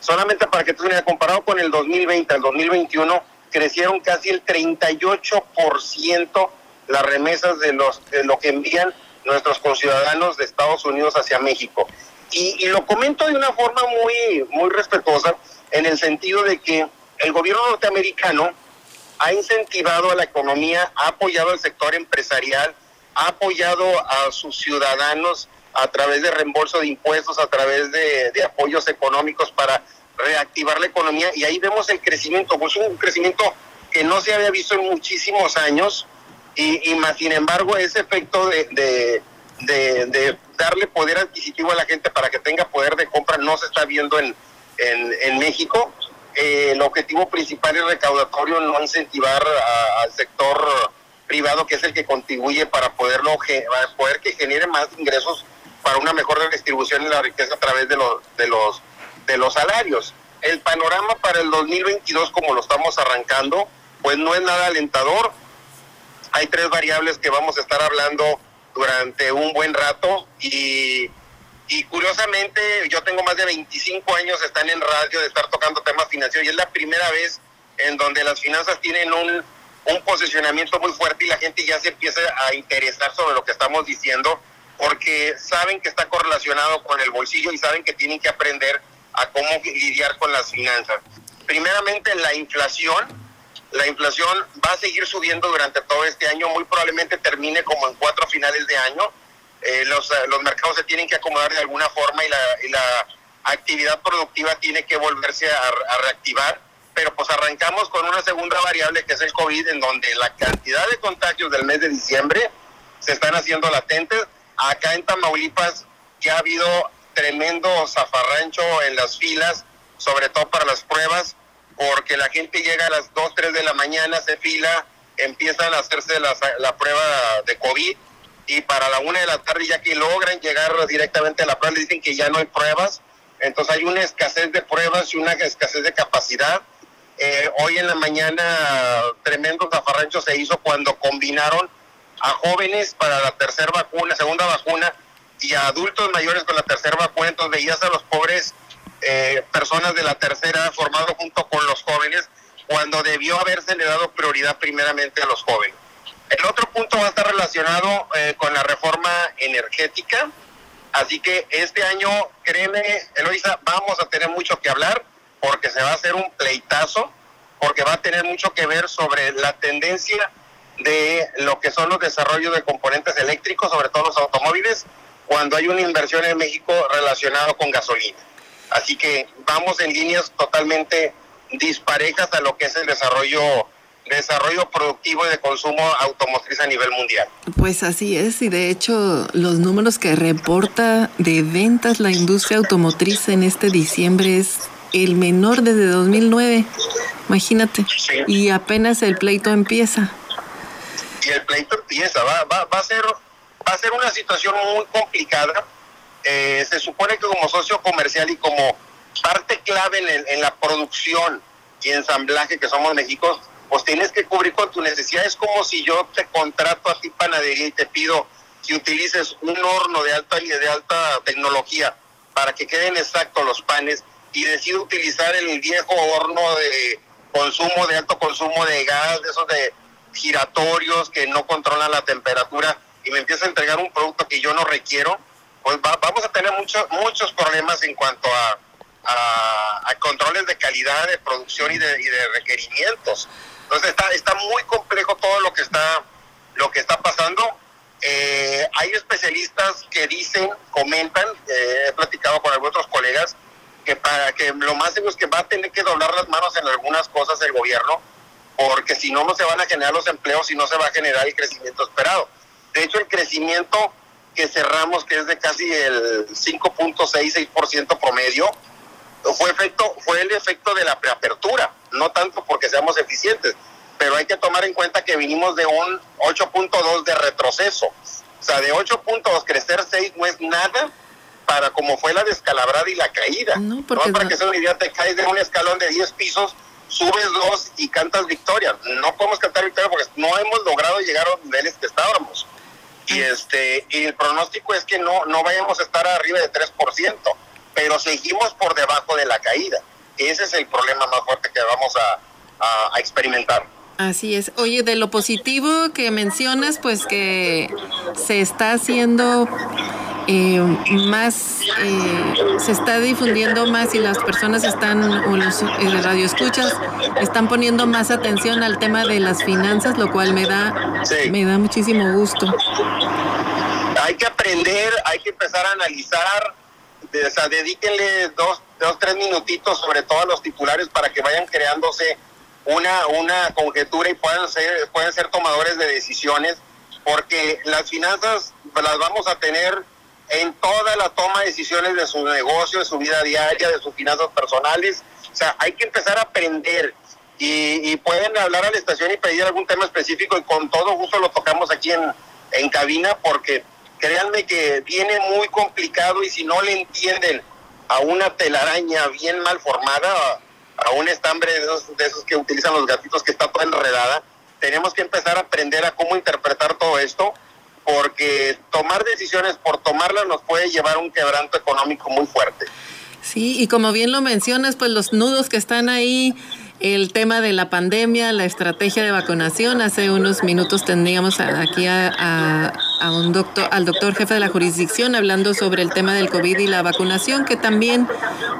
[0.00, 6.50] Solamente para que tú veas, comparado con el 2020 al 2021, crecieron casi el 38%
[6.88, 8.92] las remesas de, los, de lo que envían
[9.24, 11.86] nuestros conciudadanos de Estados Unidos hacia México.
[12.32, 15.36] Y, lo comento de una forma muy, muy respetuosa,
[15.70, 16.86] en el sentido de que
[17.18, 18.50] el gobierno norteamericano
[19.18, 22.74] ha incentivado a la economía, ha apoyado al sector empresarial,
[23.14, 28.86] ha apoyado a sus ciudadanos a través de reembolso de impuestos, a través de, apoyos
[28.88, 29.82] económicos para
[30.16, 33.54] reactivar la economía y ahí vemos el crecimiento, pues un crecimiento
[33.90, 36.06] que no se había visto en muchísimos años
[36.54, 39.22] y, más sin embargo ese efecto de,
[39.60, 43.66] de, darle poder adquisitivo a la gente para que tenga poder de compra no se
[43.66, 44.34] está viendo en,
[44.78, 45.92] en, México.
[46.34, 49.42] Eh, el objetivo principal es recaudatorio, no incentivar
[50.02, 50.68] al sector
[51.26, 53.36] privado, que es el que contribuye para poderlo
[53.70, 55.44] para poder que genere más ingresos
[55.82, 58.82] para una mejor distribución de la riqueza a través de los, de los,
[59.26, 60.14] de los salarios.
[60.40, 63.68] El panorama para el 2022, como lo estamos arrancando,
[64.02, 65.32] pues no es nada alentador.
[66.32, 68.40] hay tres variables que vamos a estar hablando
[68.74, 71.10] durante un buen rato y,
[71.68, 76.08] y curiosamente yo tengo más de 25 años están en radio de estar tocando temas
[76.08, 77.38] financieros y es la primera vez
[77.78, 79.44] en donde las finanzas tienen un,
[79.84, 83.52] un posicionamiento muy fuerte y la gente ya se empieza a interesar sobre lo que
[83.52, 84.40] estamos diciendo
[84.82, 89.28] porque saben que está correlacionado con el bolsillo y saben que tienen que aprender a
[89.28, 91.00] cómo lidiar con las finanzas.
[91.46, 93.22] Primeramente, la inflación.
[93.70, 97.94] La inflación va a seguir subiendo durante todo este año, muy probablemente termine como en
[97.94, 99.10] cuatro finales de año.
[99.62, 102.68] Eh, los, eh, los mercados se tienen que acomodar de alguna forma y la, y
[102.68, 103.06] la
[103.44, 106.60] actividad productiva tiene que volverse a, a reactivar
[106.94, 110.86] pero pues arrancamos con una segunda variable que es el COVID, en donde la cantidad
[110.90, 112.50] de contagios del mes de diciembre
[113.00, 114.26] se están haciendo latentes.
[114.70, 115.84] Acá en Tamaulipas
[116.20, 119.64] ya ha habido tremendo zafarrancho en las filas,
[119.98, 121.36] sobre todo para las pruebas,
[121.76, 124.86] porque la gente llega a las 2, 3 de la mañana, se fila,
[125.16, 127.96] empiezan a hacerse la, la prueba de COVID
[128.46, 131.74] y para la 1 de la tarde ya que logran llegar directamente a la prueba,
[131.74, 133.00] le dicen que ya no hay pruebas.
[133.40, 136.62] Entonces hay una escasez de pruebas y una escasez de capacidad
[137.18, 138.42] eh, hoy en la mañana
[139.22, 141.68] tremendo zafarrancho se hizo cuando combinaron
[142.22, 144.94] a jóvenes para la tercera vacuna, segunda vacuna,
[145.40, 148.54] y a adultos mayores con la tercera vacuna, entonces veías a los pobres
[149.00, 152.28] eh, personas de la tercera formado junto con los jóvenes,
[152.68, 155.74] cuando debió haberse le dado prioridad primeramente a los jóvenes.
[156.30, 160.30] El otro punto va a estar relacionado eh, con la reforma energética,
[160.92, 162.08] así que este año,
[162.44, 162.82] créeme,
[163.16, 165.04] Eloisa, vamos a tener mucho que hablar
[165.40, 167.10] porque se va a hacer un pleitazo,
[167.60, 170.30] porque va a tener mucho que ver sobre la tendencia
[170.78, 174.86] de lo que son los desarrollos de componentes eléctricos, sobre todo los automóviles,
[175.26, 178.18] cuando hay una inversión en México relacionada con gasolina.
[178.70, 181.12] Así que vamos en líneas totalmente
[181.52, 183.66] disparejas a lo que es el desarrollo
[184.10, 187.28] desarrollo productivo y de consumo automotriz a nivel mundial.
[187.56, 193.28] Pues así es, y de hecho los números que reporta de ventas la industria automotriz
[193.28, 194.58] en este diciembre es
[194.92, 196.64] el menor desde 2009,
[197.28, 197.86] imagínate.
[198.26, 200.10] Y apenas el pleito empieza.
[201.24, 204.84] Y el pleito empieza, va, va, va, a, ser, va a ser una situación muy
[204.86, 205.64] complicada.
[206.24, 208.76] Eh, se supone que como socio comercial y como
[209.22, 211.42] parte clave en, en la producción
[211.82, 215.24] y ensamblaje que somos México, pues tienes que cubrir con tu necesidad.
[215.24, 218.26] Es como si yo te contrato a ti panadería y te pido
[218.66, 221.96] que utilices un horno de alta, de alta tecnología
[222.34, 227.00] para que queden exactos los panes y decido utilizar el viejo horno de
[227.32, 229.74] consumo, de alto consumo de gas, de esos de
[230.12, 234.54] giratorios que no controlan la temperatura y me empieza a entregar un producto que yo
[234.54, 235.18] no requiero,
[235.62, 238.58] pues vamos a tener muchos muchos problemas en cuanto a,
[239.04, 243.28] a, controles de calidad de producción y de, y de requerimientos.
[243.64, 246.02] Entonces está, está muy complejo todo lo que está,
[246.54, 247.56] lo que está pasando.
[248.00, 253.36] Eh, hay especialistas que dicen, comentan, eh, he platicado con algunos colegas,
[253.84, 256.56] que para que lo más seguro es que va a tener que doblar las manos
[256.56, 258.00] en algunas cosas el gobierno,
[258.56, 260.90] porque si no, no se van a generar los empleos y no se va a
[260.90, 262.28] generar el crecimiento esperado.
[262.74, 263.92] De hecho, el crecimiento
[264.34, 268.50] que cerramos, que es de casi el 5.66% promedio,
[269.34, 273.54] fue, efecto, fue el efecto de la preapertura, no tanto porque seamos eficientes,
[273.98, 277.86] pero hay que tomar en cuenta que vinimos de un 8.2 de retroceso.
[277.86, 280.90] O sea, de 8.2 crecer 6 no es nada
[281.46, 283.56] para como fue la descalabrada y la caída.
[283.56, 286.56] No, para que sea una idea, te caes de un escalón de 10 pisos,
[286.92, 288.76] subes dos y cantas victoria.
[289.00, 292.46] No podemos cantar victoria porque no hemos logrado llegar a los niveles que estábamos.
[293.06, 297.16] Y este y el pronóstico es que no, no vayamos a estar arriba de 3%,
[297.74, 299.82] pero seguimos por debajo de la caída.
[300.18, 303.66] Ese es el problema más fuerte que vamos a, a experimentar.
[303.98, 304.52] Así es.
[304.56, 307.72] Oye, de lo positivo que mencionas, pues que
[308.14, 309.48] se está haciendo
[310.28, 315.66] eh, más, eh, se está difundiendo más y las personas están, o los eh,
[316.02, 316.76] radioescuchas,
[317.20, 321.58] están poniendo más atención al tema de las finanzas, lo cual me da, me da
[321.58, 322.54] muchísimo gusto.
[324.02, 326.54] Hay que aprender, hay que empezar a analizar,
[327.04, 331.46] o sea, dedíquenle dos, dos, tres minutitos sobre todo a los titulares para que vayan
[331.46, 332.16] creándose
[332.66, 336.56] una, una conjetura y puedan ser, pueden ser tomadores de decisiones,
[337.04, 339.84] porque las finanzas las vamos a tener
[340.28, 343.94] en toda la toma de decisiones de su negocio, de su vida diaria, de sus
[343.94, 345.02] finanzas personales.
[345.30, 346.94] O sea, hay que empezar a aprender
[347.38, 351.18] y, pueden hablar a la estación y pedir algún tema específico y con todo gusto
[351.18, 352.12] lo tocamos aquí en,
[352.52, 353.64] en cabina porque
[353.98, 357.42] créanme que viene muy complicado y si no le entienden
[357.88, 360.40] a una telaraña bien mal formada,
[360.86, 364.22] a un estambre de esos, de esos que utilizan los gatitos que está toda enredada,
[364.60, 367.34] tenemos que empezar a aprender a cómo interpretar todo esto,
[367.84, 372.66] porque tomar decisiones por tomarlas nos puede llevar a un quebranto económico muy fuerte.
[373.22, 376.34] Sí, y como bien lo mencionas, pues los nudos que están ahí
[376.82, 379.80] el tema de la pandemia, la estrategia de vacunación.
[379.80, 382.72] Hace unos minutos tendríamos aquí a,
[383.04, 386.66] un doctor, al doctor jefe de la jurisdicción hablando sobre el tema del COVID y
[386.66, 388.08] la vacunación, que también,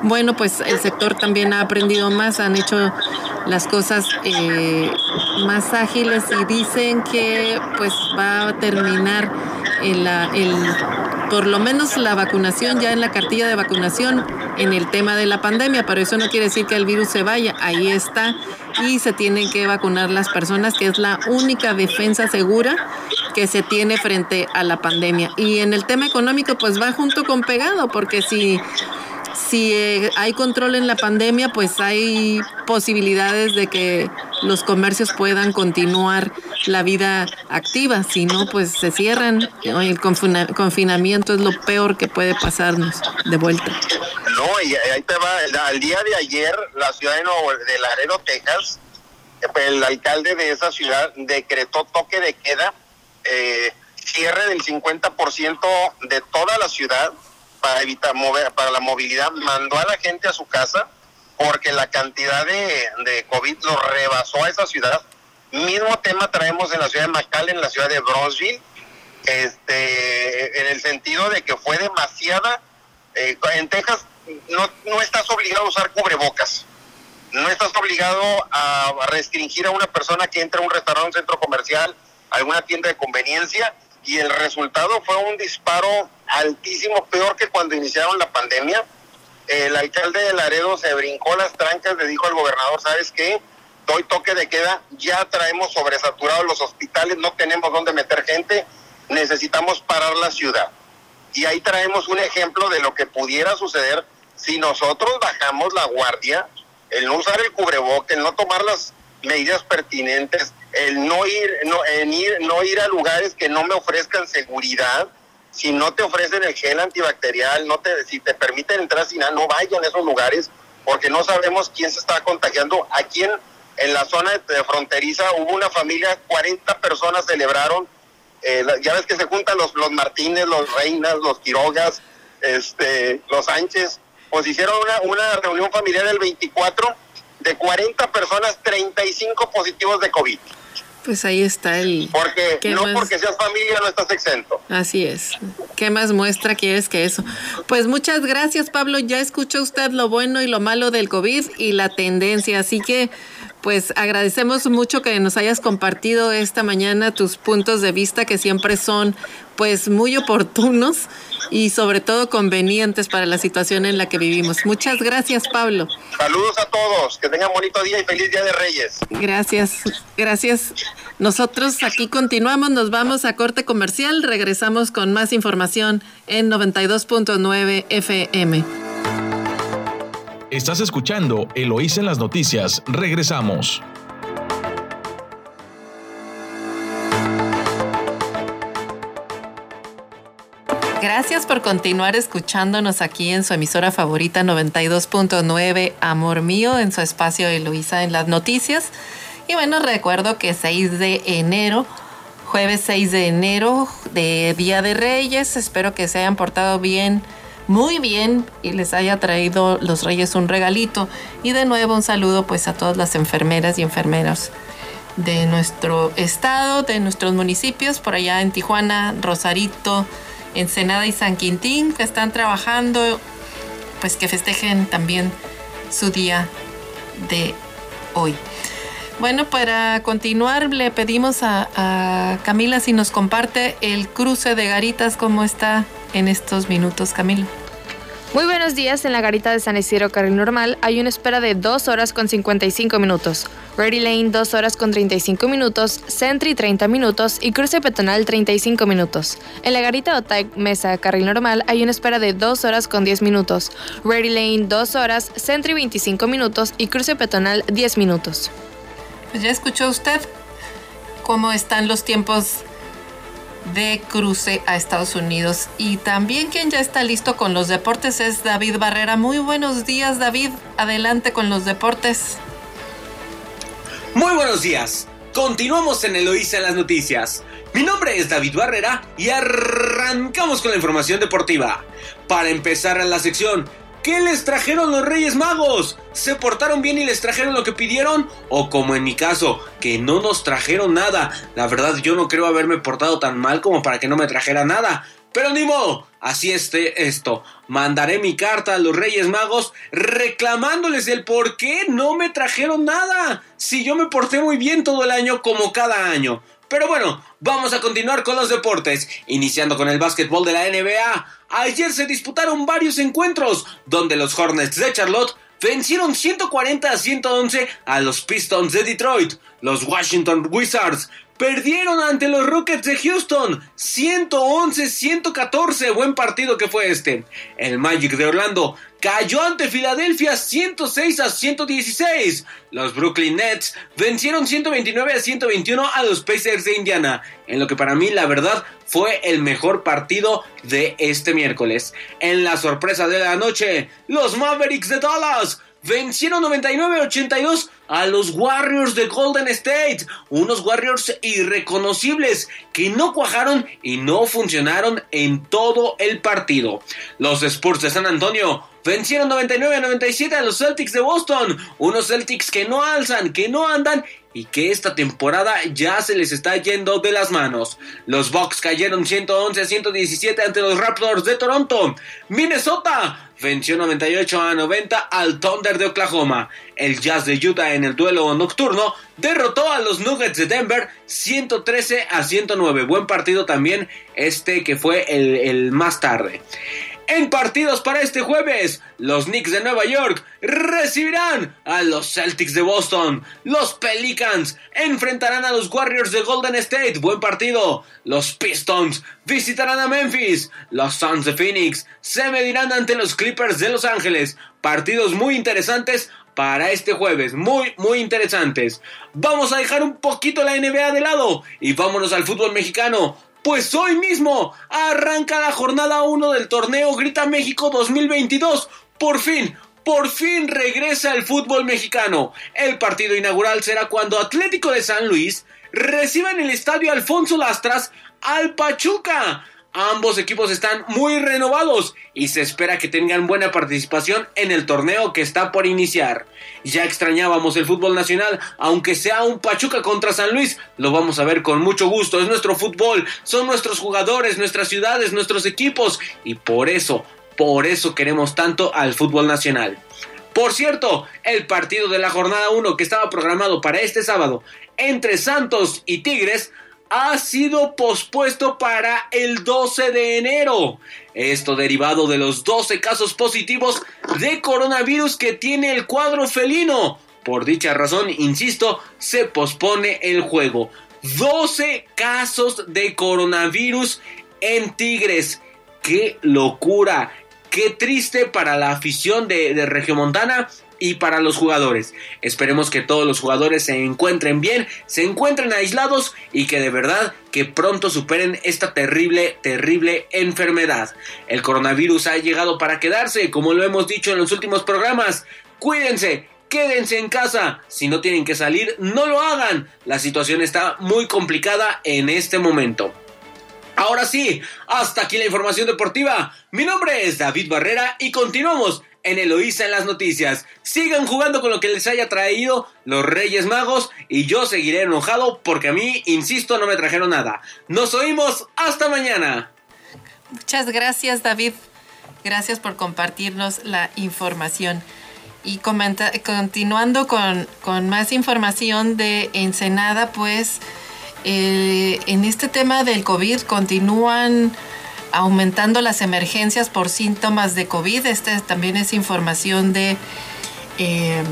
[0.02, 2.92] bueno, pues el sector también ha aprendido más, han hecho
[3.46, 4.90] las cosas eh,
[5.46, 9.30] más ágiles y dicen que pues va a terminar
[9.82, 10.54] el, el,
[11.30, 14.24] por lo menos la vacunación ya en la cartilla de vacunación
[14.58, 17.22] en el tema de la pandemia, pero eso no quiere decir que el virus se
[17.22, 18.34] vaya, ahí está.
[18.84, 22.76] Y se tienen que vacunar las personas, que es la única defensa segura
[23.34, 25.30] que se tiene frente a la pandemia.
[25.36, 28.60] Y en el tema económico, pues va junto con pegado, porque si
[29.34, 34.10] si eh, hay control en la pandemia, pues hay posibilidades de que
[34.42, 36.32] los comercios puedan continuar
[36.66, 38.02] la vida activa.
[38.02, 39.48] Si no, pues se cierran.
[39.62, 43.72] El confinamiento es lo peor que puede pasarnos de vuelta.
[44.36, 45.66] No, y ahí te va.
[45.66, 48.78] Al día de ayer, la ciudad de, Nuevo, de Laredo, Texas,
[49.66, 52.74] el alcalde de esa ciudad decretó toque de queda,
[53.24, 55.58] eh, cierre del 50%
[56.08, 57.12] de toda la ciudad
[57.62, 60.88] para evitar mover, para la movilidad, mandó a la gente a su casa
[61.38, 65.00] porque la cantidad de, de COVID lo rebasó a esa ciudad.
[65.52, 68.60] Mismo tema traemos en la ciudad de McAllen, en la ciudad de Bronzeville,
[69.24, 72.60] este, en el sentido de que fue demasiada.
[73.14, 74.04] Eh, en Texas
[74.48, 76.64] no, no estás obligado a usar cubrebocas,
[77.32, 81.38] no estás obligado a restringir a una persona que entra a un restaurante, un centro
[81.38, 81.94] comercial,
[82.30, 83.74] alguna tienda de conveniencia,
[84.04, 88.84] y el resultado fue un disparo altísimo, peor que cuando iniciaron la pandemia.
[89.46, 93.40] El alcalde de Laredo se brincó las trancas, le dijo al gobernador, ¿sabes qué?
[93.86, 98.64] Doy toque de queda, ya traemos sobresaturados los hospitales, no tenemos dónde meter gente,
[99.08, 100.70] necesitamos parar la ciudad.
[101.34, 104.04] Y ahí traemos un ejemplo de lo que pudiera suceder
[104.36, 106.46] si nosotros bajamos la guardia,
[106.90, 108.92] el no usar el cubreboque, el no tomar las
[109.22, 113.74] medidas pertinentes, el no ir, no, en ir, no ir a lugares que no me
[113.74, 115.08] ofrezcan seguridad,
[115.50, 119.32] si no te ofrecen el gel antibacterial, no te, si te permiten entrar sin nada,
[119.32, 120.50] no vayan a esos lugares
[120.84, 122.86] porque no sabemos quién se está contagiando.
[122.90, 123.32] Aquí en,
[123.76, 124.30] en la zona
[124.66, 127.86] fronteriza hubo una familia, 40 personas celebraron,
[128.42, 132.02] eh, ya ves que se juntan los, los Martínez, los Reinas, los Quirogas,
[132.40, 134.00] este, los Sánchez,
[134.30, 136.96] pues hicieron una, una reunión familiar el 24
[137.40, 140.38] de 40 personas, 35 positivos de COVID.
[141.04, 142.08] Pues ahí está el...
[142.12, 144.60] Porque no porque seas familia no estás exento.
[144.68, 145.32] Así es.
[145.74, 147.24] ¿Qué más muestra quieres que eso?
[147.66, 148.98] Pues muchas gracias Pablo.
[148.98, 152.60] Ya escuchó usted lo bueno y lo malo del COVID y la tendencia.
[152.60, 153.10] Así que
[153.62, 158.76] pues agradecemos mucho que nos hayas compartido esta mañana tus puntos de vista que siempre
[158.76, 159.14] son
[159.56, 161.08] pues muy oportunos
[161.50, 164.64] y sobre todo convenientes para la situación en la que vivimos.
[164.64, 165.86] Muchas gracias, Pablo.
[166.18, 168.98] Saludos a todos, que tengan bonito día y feliz Día de Reyes.
[169.10, 169.82] Gracias,
[170.16, 170.72] gracias.
[171.18, 178.91] Nosotros aquí continuamos, nos vamos a corte comercial, regresamos con más información en 92.9 FM.
[180.52, 183.82] Estás escuchando Eloís en las noticias, regresamos.
[191.00, 197.48] Gracias por continuar escuchándonos aquí en su emisora favorita 92.9 Amor Mío, en su espacio
[197.48, 198.90] de Luisa en las noticias.
[199.48, 201.86] Y bueno, recuerdo que 6 de enero,
[202.44, 207.22] jueves 6 de enero de Día de Reyes, espero que se hayan portado bien,
[207.72, 211.08] muy bien y les haya traído los Reyes un regalito.
[211.42, 214.50] Y de nuevo un saludo pues a todas las enfermeras y enfermeros
[215.16, 220.06] de nuestro estado, de nuestros municipios, por allá en Tijuana, Rosarito,
[220.54, 223.18] Ensenada y San Quintín que están trabajando,
[224.00, 225.32] pues que festejen también
[225.90, 226.48] su día
[227.30, 227.54] de
[228.12, 228.34] hoy.
[229.18, 235.16] Bueno, para continuar le pedimos a, a, Camila si nos comparte el cruce de garitas,
[235.16, 237.46] cómo está en estos minutos, Camila.
[238.34, 239.04] Muy buenos días.
[239.04, 242.28] En la garita de San Isidro Carril Normal hay una espera de 2 horas con
[242.28, 243.46] 55 minutos.
[243.76, 246.00] Ready Lane 2 horas con 35 minutos.
[246.06, 247.36] Sentry 30 minutos.
[247.42, 249.36] Y cruce peatonal 35 minutos.
[249.62, 253.20] En la garita Otay Mesa Carril Normal hay una espera de 2 horas con 10
[253.20, 253.70] minutos.
[254.02, 255.30] Ready Lane 2 horas.
[255.36, 256.72] Sentry 25 minutos.
[256.78, 258.50] Y cruce peatonal 10 minutos.
[259.30, 260.22] Pues ya escuchó usted
[261.22, 262.64] cómo están los tiempos
[263.74, 265.68] de cruce a Estados Unidos.
[265.78, 269.16] Y también quien ya está listo con los deportes es David Barrera.
[269.16, 270.50] Muy buenos días, David.
[270.76, 272.38] Adelante con los deportes.
[274.14, 275.08] Muy buenos días.
[275.32, 277.42] continuamos en Eloísa en las noticias.
[277.72, 281.82] Mi nombre es David Barrera y arrancamos con la información deportiva.
[282.28, 283.64] Para empezar en la sección,
[284.02, 285.98] ¿qué les trajeron los Reyes Magos?
[286.12, 288.28] ¿Se portaron bien y les trajeron lo que pidieron?
[288.48, 291.30] O como en mi caso, que no nos trajeron nada.
[291.54, 294.64] La verdad yo no creo haberme portado tan mal como para que no me trajera
[294.64, 295.06] nada.
[295.32, 297.42] Pero ni modo, así esté esto.
[297.68, 303.42] Mandaré mi carta a los Reyes Magos reclamándoles el por qué no me trajeron nada.
[303.56, 306.42] Si yo me porté muy bien todo el año como cada año.
[306.72, 311.26] Pero bueno, vamos a continuar con los deportes, iniciando con el básquetbol de la NBA.
[311.50, 318.00] Ayer se disputaron varios encuentros, donde los Hornets de Charlotte vencieron 140 a 111 a
[318.00, 319.34] los Pistons de Detroit.
[319.60, 321.10] Los Washington Wizards
[321.42, 323.60] Perdieron ante los Rockets de Houston.
[323.76, 325.92] 111-114.
[325.92, 327.24] Buen partido que fue este.
[327.56, 332.46] El Magic de Orlando cayó ante Filadelfia 106 a 116.
[332.70, 337.20] Los Brooklyn Nets vencieron 129 a 121 a los Pacers de Indiana.
[337.48, 341.94] En lo que para mí la verdad fue el mejor partido de este miércoles.
[342.20, 348.94] En la sorpresa de la noche, los Mavericks de Dallas vencieron 99-82 a los Warriors
[348.94, 356.20] de Golden State, unos Warriors irreconocibles que no cuajaron y no funcionaron en todo el
[356.20, 356.84] partido.
[357.18, 362.66] Los Spurs de San Antonio vencieron 99-97 a los Celtics de Boston, unos Celtics que
[362.66, 364.04] no alzan, que no andan
[364.34, 367.78] y que esta temporada ya se les está yendo de las manos.
[368.06, 371.94] Los Bucks cayeron 111 a 117 ante los Raptors de Toronto.
[372.28, 376.48] Minnesota venció 98 a 90 al Thunder de Oklahoma.
[376.76, 382.06] El Jazz de Utah en el duelo nocturno derrotó a los Nuggets de Denver 113
[382.10, 382.84] a 109.
[382.84, 386.40] Buen partido también este que fue el, el más tarde.
[387.08, 392.62] En partidos para este jueves, los Knicks de Nueva York recibirán a los Celtics de
[392.62, 393.24] Boston.
[393.44, 396.98] Los Pelicans enfrentarán a los Warriors de Golden State.
[397.00, 397.84] Buen partido.
[398.04, 400.50] Los Pistons visitarán a Memphis.
[400.70, 404.36] Los Suns de Phoenix se medirán ante los Clippers de Los Ángeles.
[404.60, 407.34] Partidos muy interesantes para este jueves.
[407.34, 408.80] Muy, muy interesantes.
[409.12, 413.16] Vamos a dejar un poquito la NBA de lado y vámonos al fútbol mexicano.
[413.42, 418.68] Pues hoy mismo arranca la jornada 1 del torneo Grita México 2022.
[419.00, 422.32] Por fin, por fin regresa el fútbol mexicano.
[422.54, 427.90] El partido inaugural será cuando Atlético de San Luis reciba en el estadio Alfonso Lastras
[428.20, 429.44] al Pachuca.
[429.74, 435.14] Ambos equipos están muy renovados y se espera que tengan buena participación en el torneo
[435.14, 436.26] que está por iniciar.
[436.62, 441.24] Ya extrañábamos el fútbol nacional, aunque sea un Pachuca contra San Luis, lo vamos a
[441.24, 442.20] ver con mucho gusto.
[442.20, 447.06] Es nuestro fútbol, son nuestros jugadores, nuestras ciudades, nuestros equipos y por eso,
[447.38, 449.78] por eso queremos tanto al fútbol nacional.
[450.34, 454.42] Por cierto, el partido de la jornada 1 que estaba programado para este sábado
[454.76, 456.52] entre Santos y Tigres
[456.94, 460.78] ha sido pospuesto para el 12 de enero.
[461.14, 463.82] Esto derivado de los 12 casos positivos
[464.20, 466.98] de coronavirus que tiene el cuadro felino.
[467.24, 470.70] Por dicha razón, insisto, se pospone el juego.
[471.16, 474.02] 12 casos de coronavirus
[474.42, 475.40] en Tigres.
[475.82, 477.10] ¡Qué locura!
[477.48, 480.48] Qué triste para la afición de, de Regiomontana
[480.82, 481.94] y para los jugadores.
[482.22, 487.14] Esperemos que todos los jugadores se encuentren bien, se encuentren aislados y que de verdad
[487.30, 490.92] que pronto superen esta terrible, terrible enfermedad.
[491.28, 495.24] El coronavirus ha llegado para quedarse, como lo hemos dicho en los últimos programas.
[495.60, 497.60] Cuídense, quédense en casa.
[497.68, 499.68] Si no tienen que salir, no lo hagan.
[499.84, 502.92] La situación está muy complicada en este momento.
[503.76, 506.34] Ahora sí, hasta aquí la información deportiva.
[506.50, 510.46] Mi nombre es David Barrera y continuamos en Eloísa en las noticias.
[510.62, 515.40] Sigan jugando con lo que les haya traído los Reyes Magos y yo seguiré enojado
[515.42, 517.42] porque a mí, insisto, no me trajeron nada.
[517.68, 519.50] Nos oímos hasta mañana.
[520.30, 521.52] Muchas gracias David.
[522.24, 524.82] Gracias por compartirnos la información.
[525.44, 530.60] Y continuando con, con, más información de Ensenada, pues
[531.24, 534.52] eh, en este tema del COVID continúan
[535.12, 538.06] aumentando las emergencias por síntomas de COVID.
[538.06, 539.96] Esta también es información de
[540.78, 541.22] eh,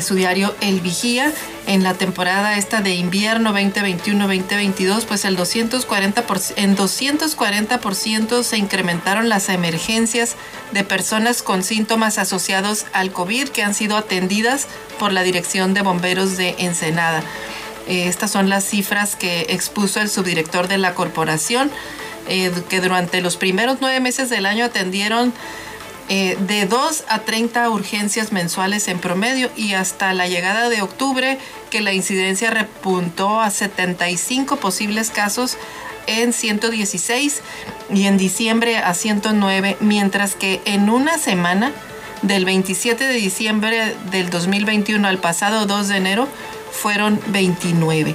[0.00, 1.32] su diario El Vigía.
[1.66, 6.24] En la temporada esta de invierno 2021-2022, pues el 240
[6.56, 10.34] en 240% se incrementaron las emergencias
[10.72, 14.66] de personas con síntomas asociados al COVID que han sido atendidas
[14.98, 17.22] por la Dirección de Bomberos de Ensenada.
[17.86, 21.70] Eh, estas son las cifras que expuso el subdirector de la corporación.
[22.28, 25.32] Eh, que durante los primeros nueve meses del año atendieron
[26.08, 31.38] eh, de 2 a 30 urgencias mensuales en promedio y hasta la llegada de octubre
[31.70, 35.56] que la incidencia repuntó a 75 posibles casos
[36.06, 37.40] en 116
[37.94, 41.72] y en diciembre a 109, mientras que en una semana
[42.22, 46.28] del 27 de diciembre del 2021 al pasado 2 de enero
[46.72, 48.14] fueron 29.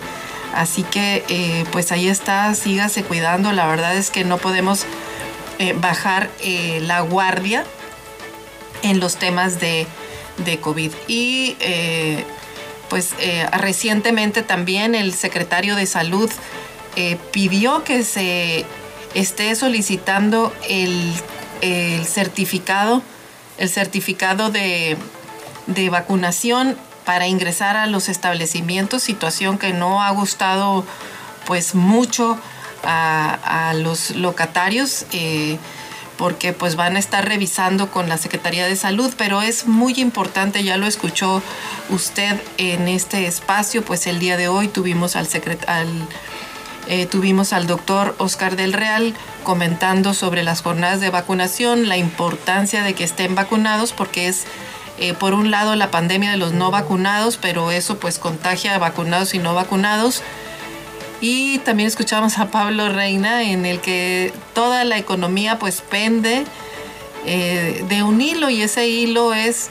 [0.58, 3.52] Así que eh, pues ahí está, sígase cuidando.
[3.52, 4.86] La verdad es que no podemos
[5.60, 7.64] eh, bajar eh, la guardia
[8.82, 9.86] en los temas de,
[10.44, 10.92] de COVID.
[11.08, 11.56] Y
[12.90, 13.14] pues
[13.52, 16.32] recientemente también el secretario de salud
[17.32, 18.66] pidió que se
[19.14, 21.14] esté solicitando el,
[21.62, 23.02] el certificado,
[23.58, 24.96] el certificado de,
[25.68, 26.78] de vacunación
[27.08, 30.84] para ingresar a los establecimientos, situación que no ha gustado
[31.46, 32.38] pues mucho
[32.84, 35.06] a, los locatarios.
[35.14, 35.58] Eh,
[36.18, 40.64] porque pues van a estar revisando con la Secretaría de Salud, pero es muy importante,
[40.64, 41.44] ya lo escuchó
[41.90, 45.28] usted en este espacio, pues el día de hoy tuvimos al,
[45.68, 45.88] al
[46.88, 52.82] eh, tuvimos al doctor Oscar del Real comentando sobre las jornadas de vacunación, la importancia
[52.82, 54.46] de que estén vacunados porque es
[55.00, 58.80] eh, por un lado la pandemia de los no vacunados, pero eso pues contagia a
[58.80, 60.24] vacunados y no vacunados.
[61.22, 66.46] Y también escuchamos a Pablo Reina en el que toda la economía pues pende
[67.26, 69.70] eh, de un hilo y ese hilo es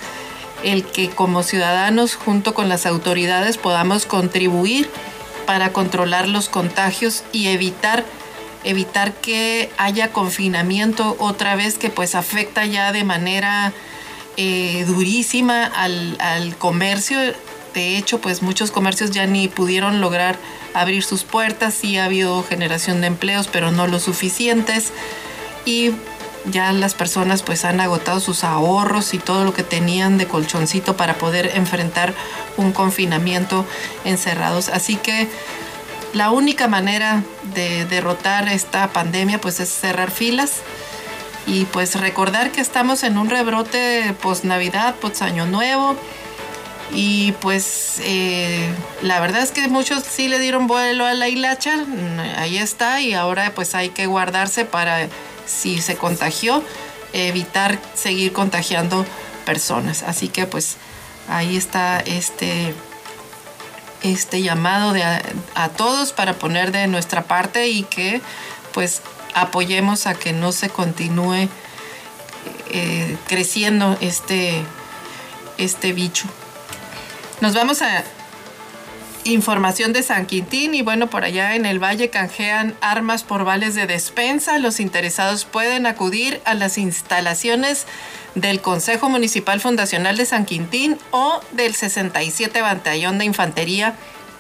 [0.65, 4.91] el que como ciudadanos junto con las autoridades podamos contribuir
[5.47, 8.05] para controlar los contagios y evitar
[8.65, 13.73] evitar que haya confinamiento otra vez que pues afecta ya de manera
[14.37, 17.19] eh, durísima al, comercio.
[17.75, 20.39] De hecho, pues muchos comercios ya ni pudieron lograr
[20.75, 21.75] abrir sus puertas.
[21.75, 24.93] Sí ha habido generación de empleos, pero no lo suficientes.
[25.65, 25.93] Y
[26.51, 30.97] ya las personas pues han agotado sus ahorros y todo lo que tenían de colchoncito
[30.97, 32.15] para poder enfrentar
[32.57, 33.67] un confinamiento
[34.05, 34.69] encerrados.
[34.69, 35.29] Así que
[36.13, 37.23] la única manera
[37.55, 40.63] de derrotar esta pandemia pues es cerrar filas
[41.47, 45.97] y pues recordar que estamos en un rebrote post Navidad, post Año Nuevo.
[46.93, 48.69] Y pues eh,
[49.03, 51.75] la verdad es que muchos sí le dieron vuelo a la hilacha,
[52.37, 55.09] ahí está, y ahora pues hay que guardarse para
[55.47, 56.63] si se contagió,
[57.13, 59.05] evitar seguir contagiando
[59.45, 60.05] personas.
[60.05, 60.77] Así que pues
[61.29, 62.73] ahí está este,
[64.03, 68.21] este llamado de a todos para poner de nuestra parte y que
[68.73, 69.03] pues
[69.37, 71.49] apoyemos a que no se continúe
[72.71, 74.63] eh, creciendo este,
[75.59, 76.27] este bicho.
[77.43, 78.03] Nos vamos a
[79.25, 83.75] información de San Quintín y bueno, por allá en el valle canjean armas por vales
[83.75, 84.59] de despensa.
[84.59, 87.87] Los interesados pueden acudir a las instalaciones
[88.35, 93.95] del Consejo Municipal Fundacional de San Quintín o del 67 Batallón de Infantería